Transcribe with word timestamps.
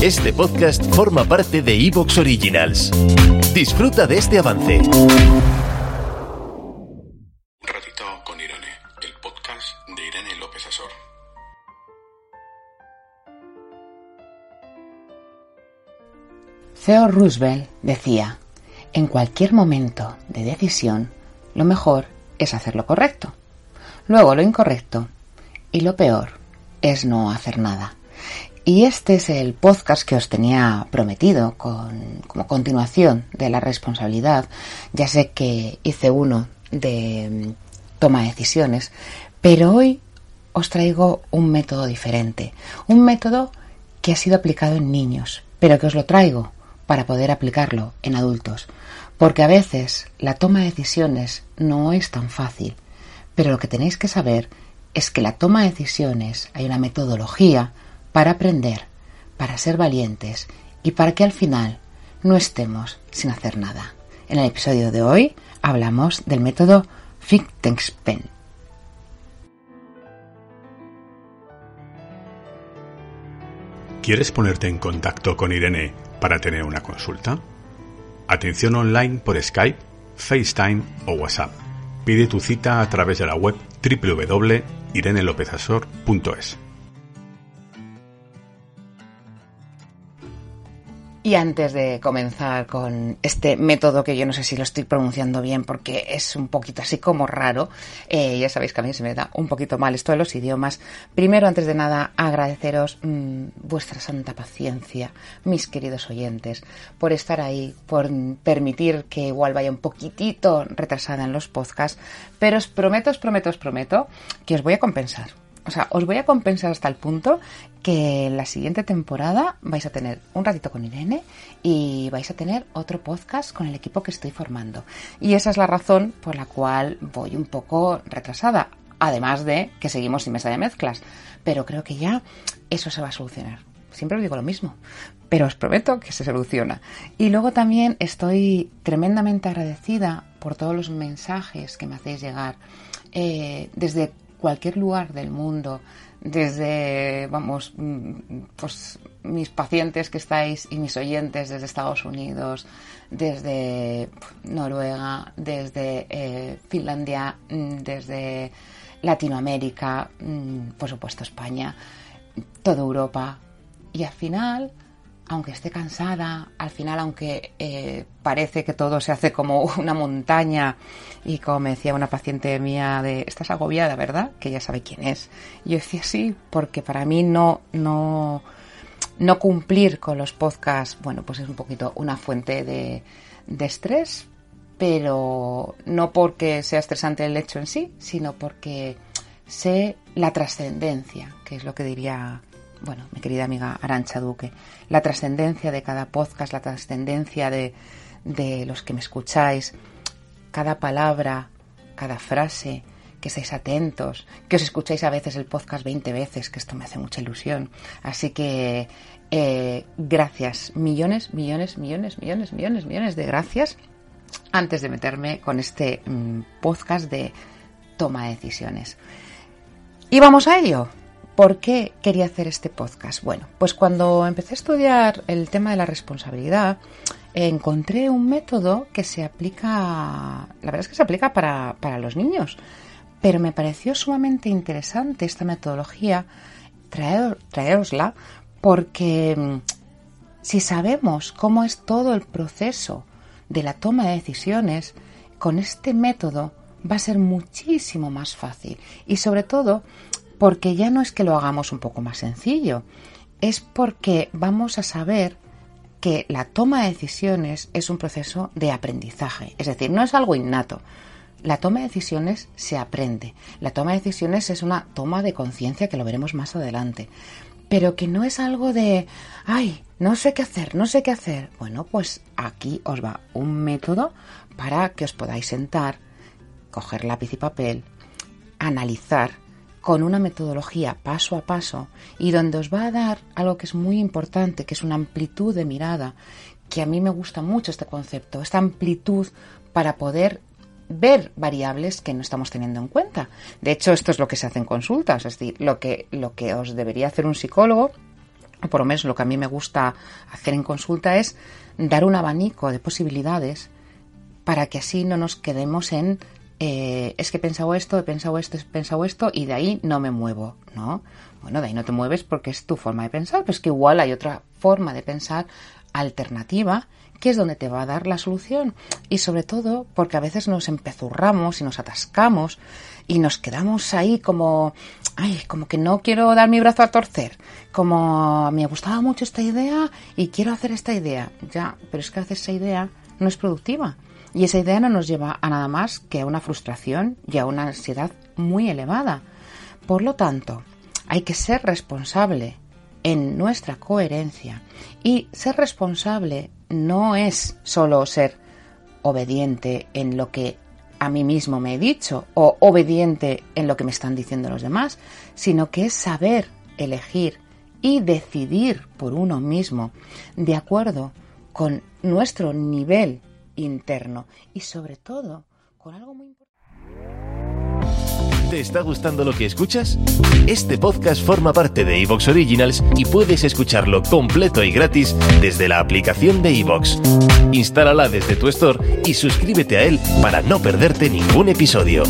Este 0.00 0.32
podcast 0.32 0.80
forma 0.94 1.24
parte 1.24 1.60
de 1.60 1.74
Evox 1.74 2.18
Originals. 2.18 2.92
Disfruta 3.52 4.06
de 4.06 4.18
este 4.18 4.38
avance. 4.38 4.78
Ratito 7.60 8.04
con 8.24 8.40
Irene, 8.40 8.68
el 9.02 9.12
podcast 9.20 9.66
de 9.96 10.06
Irene 10.06 10.36
López 10.38 10.64
Asor. 10.68 10.88
Theo 16.86 17.08
Roosevelt 17.08 17.68
decía, 17.82 18.38
en 18.92 19.08
cualquier 19.08 19.52
momento 19.52 20.16
de 20.28 20.44
decisión, 20.44 21.10
lo 21.56 21.64
mejor 21.64 22.04
es 22.38 22.54
hacer 22.54 22.76
lo 22.76 22.86
correcto, 22.86 23.32
luego 24.06 24.36
lo 24.36 24.42
incorrecto 24.42 25.08
y 25.72 25.80
lo 25.80 25.96
peor 25.96 26.38
es 26.82 27.04
no 27.04 27.32
hacer 27.32 27.58
nada. 27.58 27.96
Y 28.68 28.84
este 28.84 29.14
es 29.14 29.30
el 29.30 29.54
podcast 29.54 30.06
que 30.06 30.14
os 30.14 30.28
tenía 30.28 30.88
prometido 30.90 31.54
con, 31.56 32.20
como 32.26 32.46
continuación 32.46 33.24
de 33.32 33.48
la 33.48 33.60
responsabilidad. 33.60 34.44
Ya 34.92 35.08
sé 35.08 35.30
que 35.30 35.78
hice 35.82 36.10
uno 36.10 36.48
de 36.70 37.30
mm, 37.30 37.98
toma 37.98 38.20
de 38.20 38.26
decisiones, 38.26 38.92
pero 39.40 39.72
hoy 39.72 40.02
os 40.52 40.68
traigo 40.68 41.22
un 41.30 41.50
método 41.50 41.86
diferente. 41.86 42.52
Un 42.88 43.00
método 43.00 43.52
que 44.02 44.12
ha 44.12 44.16
sido 44.16 44.36
aplicado 44.36 44.76
en 44.76 44.92
niños, 44.92 45.44
pero 45.60 45.78
que 45.78 45.86
os 45.86 45.94
lo 45.94 46.04
traigo 46.04 46.52
para 46.84 47.06
poder 47.06 47.30
aplicarlo 47.30 47.94
en 48.02 48.16
adultos. 48.16 48.66
Porque 49.16 49.42
a 49.42 49.46
veces 49.46 50.08
la 50.18 50.34
toma 50.34 50.58
de 50.58 50.66
decisiones 50.66 51.42
no 51.56 51.94
es 51.94 52.10
tan 52.10 52.28
fácil, 52.28 52.76
pero 53.34 53.50
lo 53.50 53.58
que 53.58 53.66
tenéis 53.66 53.96
que 53.96 54.08
saber 54.08 54.50
es 54.92 55.10
que 55.10 55.22
la 55.22 55.38
toma 55.38 55.62
de 55.62 55.70
decisiones 55.70 56.50
hay 56.52 56.66
una 56.66 56.76
metodología 56.76 57.72
para 58.12 58.32
aprender, 58.32 58.82
para 59.36 59.58
ser 59.58 59.76
valientes 59.76 60.48
y 60.82 60.92
para 60.92 61.12
que 61.12 61.24
al 61.24 61.32
final 61.32 61.78
no 62.22 62.36
estemos 62.36 62.98
sin 63.10 63.30
hacer 63.30 63.56
nada. 63.56 63.94
En 64.28 64.38
el 64.38 64.46
episodio 64.46 64.92
de 64.92 65.02
hoy 65.02 65.34
hablamos 65.62 66.24
del 66.26 66.40
método 66.40 66.86
Pen. 68.04 68.22
¿Quieres 74.02 74.30
ponerte 74.32 74.68
en 74.68 74.78
contacto 74.78 75.36
con 75.36 75.52
Irene 75.52 75.92
para 76.20 76.40
tener 76.40 76.64
una 76.64 76.82
consulta? 76.82 77.38
Atención 78.26 78.74
online 78.74 79.18
por 79.18 79.40
Skype, 79.42 79.78
FaceTime 80.16 80.82
o 81.06 81.12
WhatsApp. 81.12 81.52
Pide 82.04 82.26
tu 82.26 82.40
cita 82.40 82.80
a 82.80 82.88
través 82.88 83.18
de 83.18 83.26
la 83.26 83.34
web 83.34 83.54
www.irenelopezasor.es. 83.82 86.67
Y 91.28 91.34
antes 91.34 91.74
de 91.74 92.00
comenzar 92.00 92.66
con 92.66 93.18
este 93.22 93.58
método, 93.58 94.02
que 94.02 94.16
yo 94.16 94.24
no 94.24 94.32
sé 94.32 94.44
si 94.44 94.56
lo 94.56 94.62
estoy 94.62 94.84
pronunciando 94.84 95.42
bien 95.42 95.62
porque 95.62 96.06
es 96.08 96.34
un 96.36 96.48
poquito 96.48 96.80
así 96.80 96.96
como 96.96 97.26
raro, 97.26 97.68
eh, 98.08 98.38
ya 98.38 98.48
sabéis 98.48 98.72
que 98.72 98.80
a 98.80 98.84
mí 98.84 98.94
se 98.94 99.02
me 99.02 99.14
da 99.14 99.28
un 99.34 99.46
poquito 99.46 99.76
mal 99.76 99.94
esto 99.94 100.10
de 100.12 100.16
los 100.16 100.34
idiomas. 100.34 100.80
Primero, 101.14 101.46
antes 101.46 101.66
de 101.66 101.74
nada, 101.74 102.12
agradeceros 102.16 102.96
mmm, 103.02 103.48
vuestra 103.56 104.00
santa 104.00 104.32
paciencia, 104.32 105.12
mis 105.44 105.68
queridos 105.68 106.08
oyentes, 106.08 106.62
por 106.96 107.12
estar 107.12 107.42
ahí, 107.42 107.74
por 107.84 108.08
permitir 108.42 109.04
que 109.10 109.26
igual 109.26 109.52
vaya 109.52 109.70
un 109.70 109.76
poquitito 109.76 110.64
retrasada 110.64 111.24
en 111.24 111.34
los 111.34 111.46
podcasts, 111.46 112.00
pero 112.38 112.56
os 112.56 112.68
prometo, 112.68 113.10
os 113.10 113.18
prometo, 113.18 113.50
os 113.50 113.58
prometo 113.58 114.06
que 114.46 114.54
os 114.54 114.62
voy 114.62 114.72
a 114.72 114.78
compensar 114.78 115.28
o 115.64 115.70
sea, 115.70 115.86
os 115.90 116.04
voy 116.06 116.16
a 116.16 116.24
compensar 116.24 116.70
hasta 116.70 116.88
el 116.88 116.94
punto 116.94 117.40
que 117.82 118.26
en 118.26 118.36
la 118.36 118.46
siguiente 118.46 118.82
temporada 118.82 119.56
vais 119.60 119.84
a 119.86 119.90
tener 119.90 120.20
un 120.34 120.44
ratito 120.44 120.70
con 120.70 120.84
Irene 120.84 121.22
y 121.62 122.08
vais 122.10 122.30
a 122.30 122.34
tener 122.34 122.66
otro 122.72 123.00
podcast 123.00 123.52
con 123.52 123.66
el 123.66 123.74
equipo 123.74 124.02
que 124.02 124.10
estoy 124.10 124.30
formando. 124.30 124.84
Y 125.20 125.34
esa 125.34 125.50
es 125.50 125.56
la 125.56 125.66
razón 125.66 126.12
por 126.20 126.36
la 126.36 126.46
cual 126.46 126.98
voy 127.00 127.36
un 127.36 127.44
poco 127.44 128.00
retrasada, 128.06 128.70
además 128.98 129.44
de 129.44 129.70
que 129.80 129.88
seguimos 129.88 130.24
sin 130.24 130.32
mesa 130.32 130.50
de 130.50 130.58
mezclas. 130.58 131.02
Pero 131.44 131.66
creo 131.66 131.84
que 131.84 131.96
ya 131.96 132.22
eso 132.70 132.90
se 132.90 133.00
va 133.00 133.08
a 133.08 133.12
solucionar. 133.12 133.60
Siempre 133.90 134.16
os 134.16 134.22
digo 134.22 134.36
lo 134.36 134.42
mismo, 134.42 134.74
pero 135.28 135.46
os 135.46 135.54
prometo 135.54 135.98
que 135.98 136.12
se 136.12 136.24
soluciona. 136.24 136.80
Y 137.16 137.30
luego 137.30 137.52
también 137.52 137.96
estoy 138.00 138.70
tremendamente 138.82 139.48
agradecida 139.48 140.24
por 140.38 140.54
todos 140.56 140.74
los 140.74 140.90
mensajes 140.90 141.76
que 141.76 141.86
me 141.86 141.96
hacéis 141.96 142.20
llegar 142.20 142.56
eh, 143.12 143.70
desde 143.74 144.12
cualquier 144.38 144.76
lugar 144.76 145.12
del 145.12 145.30
mundo, 145.30 145.80
desde, 146.20 147.28
vamos, 147.30 147.72
pues 148.56 148.98
mis 149.22 149.50
pacientes 149.50 150.10
que 150.10 150.18
estáis 150.18 150.66
y 150.70 150.78
mis 150.78 150.96
oyentes 150.96 151.48
desde 151.48 151.66
Estados 151.66 152.04
Unidos, 152.04 152.66
desde 153.10 154.08
Noruega, 154.44 155.32
desde 155.36 156.06
eh, 156.08 156.58
Finlandia, 156.68 157.36
mm, 157.48 157.78
desde 157.78 158.52
Latinoamérica, 159.02 160.10
mm, 160.20 160.70
por 160.78 160.88
supuesto 160.88 161.22
España, 161.22 161.74
toda 162.62 162.78
Europa. 162.78 163.38
Y 163.92 164.04
al 164.04 164.12
final, 164.12 164.72
aunque 165.28 165.52
esté 165.52 165.70
cansada, 165.70 166.48
al 166.58 166.70
final, 166.70 166.98
aunque 166.98 167.52
eh, 167.58 168.04
parece 168.22 168.64
que 168.64 168.72
todo 168.72 169.00
se 169.00 169.12
hace 169.12 169.32
como 169.32 169.62
una 169.78 169.94
montaña, 169.94 170.76
y 171.24 171.38
como 171.38 171.60
me 171.60 171.70
decía 171.70 171.94
una 171.94 172.08
paciente 172.08 172.58
mía 172.58 173.02
de, 173.02 173.24
estás 173.26 173.50
agobiada, 173.50 173.94
¿verdad? 173.96 174.32
Que 174.40 174.50
ya 174.50 174.60
sabe 174.60 174.82
quién 174.82 175.06
es. 175.06 175.30
Yo 175.64 175.76
decía 175.76 176.02
sí, 176.02 176.34
porque 176.50 176.82
para 176.82 177.04
mí 177.04 177.22
no, 177.22 177.60
no, 177.72 178.42
no 179.18 179.38
cumplir 179.38 180.00
con 180.00 180.18
los 180.18 180.32
podcasts, 180.32 180.98
bueno, 181.02 181.22
pues 181.22 181.40
es 181.40 181.48
un 181.48 181.56
poquito 181.56 181.92
una 181.96 182.16
fuente 182.16 182.64
de, 182.64 183.02
de 183.46 183.64
estrés, 183.64 184.26
pero 184.78 185.74
no 185.84 186.12
porque 186.12 186.62
sea 186.62 186.78
estresante 186.78 187.26
el 187.26 187.36
hecho 187.36 187.58
en 187.58 187.66
sí, 187.66 187.92
sino 187.98 188.32
porque 188.32 188.96
sé 189.46 189.96
la 190.14 190.32
trascendencia, 190.32 191.34
que 191.44 191.56
es 191.56 191.64
lo 191.64 191.74
que 191.74 191.84
diría 191.84 192.42
bueno, 192.82 193.06
mi 193.12 193.20
querida 193.20 193.44
amiga 193.44 193.78
Arancha 193.80 194.20
Duque, 194.20 194.52
la 194.88 195.00
trascendencia 195.00 195.70
de 195.70 195.82
cada 195.82 196.06
podcast, 196.06 196.52
la 196.52 196.60
trascendencia 196.60 197.50
de, 197.50 197.74
de 198.24 198.66
los 198.66 198.82
que 198.82 198.94
me 198.94 199.00
escucháis, 199.00 199.74
cada 200.50 200.78
palabra, 200.78 201.50
cada 201.94 202.18
frase, 202.18 202.82
que 203.20 203.30
seáis 203.30 203.52
atentos, 203.52 204.26
que 204.48 204.56
os 204.56 204.62
escucháis 204.62 205.02
a 205.02 205.10
veces 205.10 205.36
el 205.36 205.44
podcast 205.44 205.84
20 205.84 206.12
veces, 206.12 206.50
que 206.50 206.58
esto 206.58 206.76
me 206.76 206.84
hace 206.84 206.98
mucha 206.98 207.20
ilusión. 207.20 207.70
Así 208.02 208.30
que 208.30 208.88
eh, 209.30 209.84
gracias, 209.96 210.72
millones, 210.76 211.34
millones, 211.34 211.78
millones, 211.78 212.18
millones, 212.20 212.52
millones, 212.52 212.86
millones 212.86 213.16
de 213.16 213.26
gracias 213.26 213.76
antes 214.52 214.82
de 214.82 214.88
meterme 214.88 215.40
con 215.40 215.58
este 215.58 216.02
mm, 216.06 216.40
podcast 216.60 217.10
de 217.10 217.32
toma 217.96 218.24
de 218.24 218.36
decisiones. 218.36 218.96
Y 220.10 220.20
vamos 220.20 220.46
a 220.46 220.58
ello. 220.58 220.88
¿Por 221.38 221.58
qué 221.58 221.92
quería 222.02 222.24
hacer 222.24 222.48
este 222.48 222.68
podcast? 222.68 223.22
Bueno, 223.22 223.46
pues 223.58 223.72
cuando 223.72 224.26
empecé 224.26 224.54
a 224.54 224.54
estudiar 224.54 225.22
el 225.28 225.48
tema 225.50 225.70
de 225.70 225.76
la 225.76 225.86
responsabilidad, 225.86 226.78
encontré 227.32 228.10
un 228.10 228.28
método 228.28 228.88
que 228.92 229.04
se 229.04 229.22
aplica, 229.22 229.68
la 229.68 230.48
verdad 230.60 230.80
es 230.80 230.88
que 230.88 230.96
se 230.96 231.02
aplica 231.04 231.32
para, 231.32 231.98
los 232.00 232.16
niños, 232.16 232.58
pero 233.22 233.38
me 233.38 233.52
pareció 233.52 233.94
sumamente 233.94 234.48
interesante 234.48 235.26
esta 235.26 235.44
metodología, 235.44 236.26
traer, 236.90 237.38
traerosla, 237.52 238.14
porque 238.60 239.36
mm, 239.38 239.58
si 240.42 240.58
sabemos 240.58 241.30
cómo 241.30 241.62
es 241.62 241.76
todo 241.76 242.14
el 242.14 242.22
proceso 242.22 243.04
de 243.48 243.62
la 243.62 243.74
toma 243.74 244.08
de 244.08 244.16
decisiones, 244.16 244.92
con 245.38 245.60
este 245.60 245.94
método 245.94 246.50
va 246.90 246.96
a 246.96 246.98
ser 246.98 247.20
muchísimo 247.20 248.10
más 248.10 248.34
fácil 248.34 248.76
y 249.06 249.18
sobre 249.18 249.44
todo 249.44 249.84
porque 250.38 250.76
ya 250.76 250.90
no 250.90 251.02
es 251.02 251.12
que 251.12 251.24
lo 251.24 251.36
hagamos 251.36 251.72
un 251.72 251.78
poco 251.78 252.00
más 252.00 252.18
sencillo, 252.18 252.82
es 253.40 253.60
porque 253.60 254.30
vamos 254.32 254.78
a 254.78 254.82
saber 254.82 255.36
que 256.00 256.26
la 256.28 256.44
toma 256.44 256.82
de 256.82 256.90
decisiones 256.90 257.70
es 257.72 257.90
un 257.90 257.98
proceso 257.98 258.50
de 258.54 258.70
aprendizaje, 258.70 259.54
es 259.58 259.66
decir, 259.66 259.90
no 259.90 260.02
es 260.02 260.14
algo 260.14 260.34
innato. 260.34 260.80
La 261.42 261.58
toma 261.58 261.80
de 261.80 261.86
decisiones 261.86 262.48
se 262.56 262.76
aprende. 262.76 263.34
La 263.60 263.70
toma 263.70 263.92
de 263.92 263.98
decisiones 263.98 264.50
es 264.50 264.64
una 264.64 264.86
toma 264.94 265.22
de 265.22 265.34
conciencia 265.34 265.88
que 265.88 265.96
lo 265.96 266.04
veremos 266.04 266.34
más 266.34 266.56
adelante. 266.56 267.08
Pero 267.68 267.94
que 267.94 268.08
no 268.08 268.24
es 268.24 268.40
algo 268.40 268.72
de, 268.72 269.06
ay, 269.46 269.84
no 270.00 270.16
sé 270.16 270.34
qué 270.34 270.42
hacer, 270.42 270.74
no 270.74 270.86
sé 270.86 271.04
qué 271.04 271.12
hacer. 271.12 271.50
Bueno, 271.60 271.84
pues 271.84 272.22
aquí 272.36 272.80
os 272.82 273.04
va 273.04 273.20
un 273.34 273.54
método 273.54 274.12
para 274.56 274.88
que 274.88 275.04
os 275.04 275.12
podáis 275.12 275.46
sentar, 275.46 276.00
coger 276.72 277.04
lápiz 277.04 277.32
y 277.32 277.36
papel, 277.36 277.84
analizar 278.58 279.30
con 279.80 280.02
una 280.02 280.18
metodología 280.18 280.96
paso 281.02 281.36
a 281.36 281.42
paso 281.42 281.88
y 282.18 282.30
donde 282.30 282.58
os 282.58 282.72
va 282.72 282.86
a 282.86 282.90
dar 282.90 283.18
algo 283.34 283.56
que 283.56 283.66
es 283.66 283.74
muy 283.74 283.98
importante, 283.98 284.64
que 284.64 284.74
es 284.74 284.82
una 284.82 284.94
amplitud 284.94 285.54
de 285.54 285.64
mirada, 285.64 286.14
que 286.68 286.82
a 286.82 286.86
mí 286.86 287.00
me 287.00 287.10
gusta 287.10 287.42
mucho 287.42 287.70
este 287.70 287.86
concepto, 287.86 288.42
esta 288.42 288.58
amplitud 288.58 289.26
para 289.72 289.96
poder 289.96 290.40
ver 290.88 291.32
variables 291.36 292.00
que 292.00 292.14
no 292.14 292.22
estamos 292.22 292.50
teniendo 292.50 292.80
en 292.80 292.88
cuenta. 292.88 293.28
De 293.60 293.72
hecho, 293.72 293.92
esto 293.92 294.10
es 294.10 294.18
lo 294.18 294.26
que 294.26 294.36
se 294.36 294.46
hace 294.46 294.58
en 294.58 294.64
consultas, 294.64 295.26
es 295.26 295.38
decir, 295.38 295.54
lo 295.58 295.78
que, 295.78 296.06
lo 296.10 296.34
que 296.34 296.54
os 296.54 296.74
debería 296.74 297.06
hacer 297.06 297.26
un 297.26 297.34
psicólogo 297.34 297.92
o 298.62 298.68
por 298.68 298.80
lo 298.80 298.84
menos 298.84 299.04
lo 299.04 299.14
que 299.14 299.22
a 299.22 299.26
mí 299.26 299.36
me 299.36 299.46
gusta 299.46 299.94
hacer 300.32 300.54
en 300.54 300.62
consulta 300.62 301.16
es 301.16 301.36
dar 301.76 302.04
un 302.04 302.14
abanico 302.14 302.72
de 302.72 302.80
posibilidades 302.80 303.70
para 304.44 304.66
que 304.66 304.78
así 304.78 305.04
no 305.04 305.16
nos 305.16 305.36
quedemos 305.36 305.92
en 305.92 306.18
eh, 306.60 307.14
es 307.18 307.30
que 307.30 307.36
he 307.36 307.40
pensado 307.40 307.74
esto, 307.74 307.98
he 307.98 308.02
pensado 308.02 308.38
esto, 308.38 308.56
he 308.56 308.60
pensado 308.60 309.04
esto 309.04 309.30
y 309.32 309.46
de 309.46 309.54
ahí 309.54 309.80
no 309.82 310.00
me 310.00 310.10
muevo, 310.10 310.56
¿no? 310.74 311.02
Bueno, 311.42 311.60
de 311.60 311.68
ahí 311.68 311.74
no 311.74 311.84
te 311.84 311.92
mueves 311.92 312.24
porque 312.24 312.50
es 312.50 312.66
tu 312.66 312.76
forma 312.76 313.04
de 313.04 313.10
pensar, 313.10 313.42
pero 313.42 313.52
es 313.52 313.60
que 313.60 313.68
igual 313.68 314.00
hay 314.00 314.12
otra 314.12 314.42
forma 314.58 314.92
de 314.92 315.02
pensar 315.02 315.46
alternativa 315.92 316.88
que 317.20 317.30
es 317.30 317.36
donde 317.36 317.56
te 317.56 317.68
va 317.68 317.82
a 317.82 317.86
dar 317.86 318.06
la 318.06 318.18
solución 318.18 318.74
y 319.08 319.18
sobre 319.18 319.42
todo 319.42 319.86
porque 319.94 320.16
a 320.16 320.20
veces 320.20 320.46
nos 320.46 320.68
empezurramos 320.68 321.60
y 321.60 321.64
nos 321.64 321.78
atascamos 321.78 322.58
y 323.06 323.18
nos 323.18 323.38
quedamos 323.38 323.94
ahí 323.94 324.18
como 324.20 324.74
ay, 325.16 325.42
como 325.48 325.66
que 325.66 325.78
no 325.78 326.00
quiero 326.00 326.34
dar 326.34 326.48
mi 326.48 326.60
brazo 326.60 326.82
a 326.82 326.90
torcer, 326.90 327.38
como 327.72 328.50
me 328.52 328.66
gustaba 328.66 329.00
mucho 329.00 329.24
esta 329.24 329.42
idea 329.42 329.90
y 330.16 330.28
quiero 330.28 330.52
hacer 330.52 330.70
esta 330.70 330.92
idea. 330.92 331.30
Ya, 331.50 331.76
pero 331.90 332.00
es 332.00 332.10
que 332.10 332.20
hacer 332.20 332.36
esa 332.36 332.52
idea 332.52 332.88
no 333.18 333.26
es 333.26 333.36
productiva 333.36 333.96
y 334.34 334.44
esa 334.44 334.58
idea 334.58 334.80
no 334.80 334.88
nos 334.88 335.06
lleva 335.06 335.38
a 335.40 335.48
nada 335.48 335.68
más 335.68 336.00
que 336.00 336.20
a 336.20 336.26
una 336.26 336.40
frustración 336.40 337.16
y 337.26 337.38
a 337.38 337.46
una 337.46 337.64
ansiedad 337.64 338.10
muy 338.36 338.68
elevada. 338.70 339.22
Por 339.86 340.02
lo 340.02 340.14
tanto, 340.14 340.62
hay 341.06 341.22
que 341.22 341.34
ser 341.34 341.62
responsable 341.62 342.56
en 343.02 343.38
nuestra 343.38 343.76
coherencia 343.76 344.62
y 345.02 345.28
ser 345.32 345.56
responsable 345.56 346.50
no 346.68 347.16
es 347.16 347.56
solo 347.62 348.04
ser 348.04 348.36
obediente 349.02 349.88
en 349.94 350.16
lo 350.16 350.30
que 350.30 350.58
a 350.98 351.08
mí 351.08 351.24
mismo 351.24 351.60
me 351.60 351.74
he 351.74 351.78
dicho 351.78 352.26
o 352.34 352.56
obediente 352.60 353.42
en 353.54 353.66
lo 353.66 353.76
que 353.76 353.84
me 353.84 353.90
están 353.90 354.14
diciendo 354.14 354.50
los 354.50 354.62
demás, 354.62 354.98
sino 355.34 355.70
que 355.70 355.86
es 355.86 355.94
saber 355.94 356.48
elegir 356.76 357.38
y 357.80 358.00
decidir 358.00 358.88
por 358.96 359.14
uno 359.14 359.40
mismo 359.40 359.92
de 360.36 360.56
acuerdo 360.56 361.12
con 361.52 361.82
nuestro 362.02 362.52
nivel 362.52 363.20
interno 363.58 364.26
y 364.54 364.60
sobre 364.60 364.96
todo 364.96 365.44
con 365.76 365.94
algo 365.94 366.14
muy 366.14 366.28
importante. 366.28 366.48
¿Te 368.50 368.60
está 368.60 368.80
gustando 368.80 369.24
lo 369.26 369.32
que 369.32 369.44
escuchas? 369.44 369.98
Este 370.46 370.78
podcast 370.78 371.22
forma 371.22 371.52
parte 371.52 371.84
de 371.84 372.00
Evox 372.00 372.28
Originals 372.28 372.82
y 372.96 373.04
puedes 373.04 373.44
escucharlo 373.44 374.02
completo 374.02 374.64
y 374.64 374.72
gratis 374.72 375.14
desde 375.42 375.68
la 375.68 375.80
aplicación 375.80 376.40
de 376.40 376.58
Evox. 376.58 376.98
Instálala 377.52 378.08
desde 378.08 378.36
tu 378.36 378.48
store 378.48 379.02
y 379.04 379.12
suscríbete 379.12 379.76
a 379.76 379.82
él 379.82 380.00
para 380.22 380.40
no 380.40 380.60
perderte 380.60 381.10
ningún 381.10 381.50
episodio. 381.50 382.04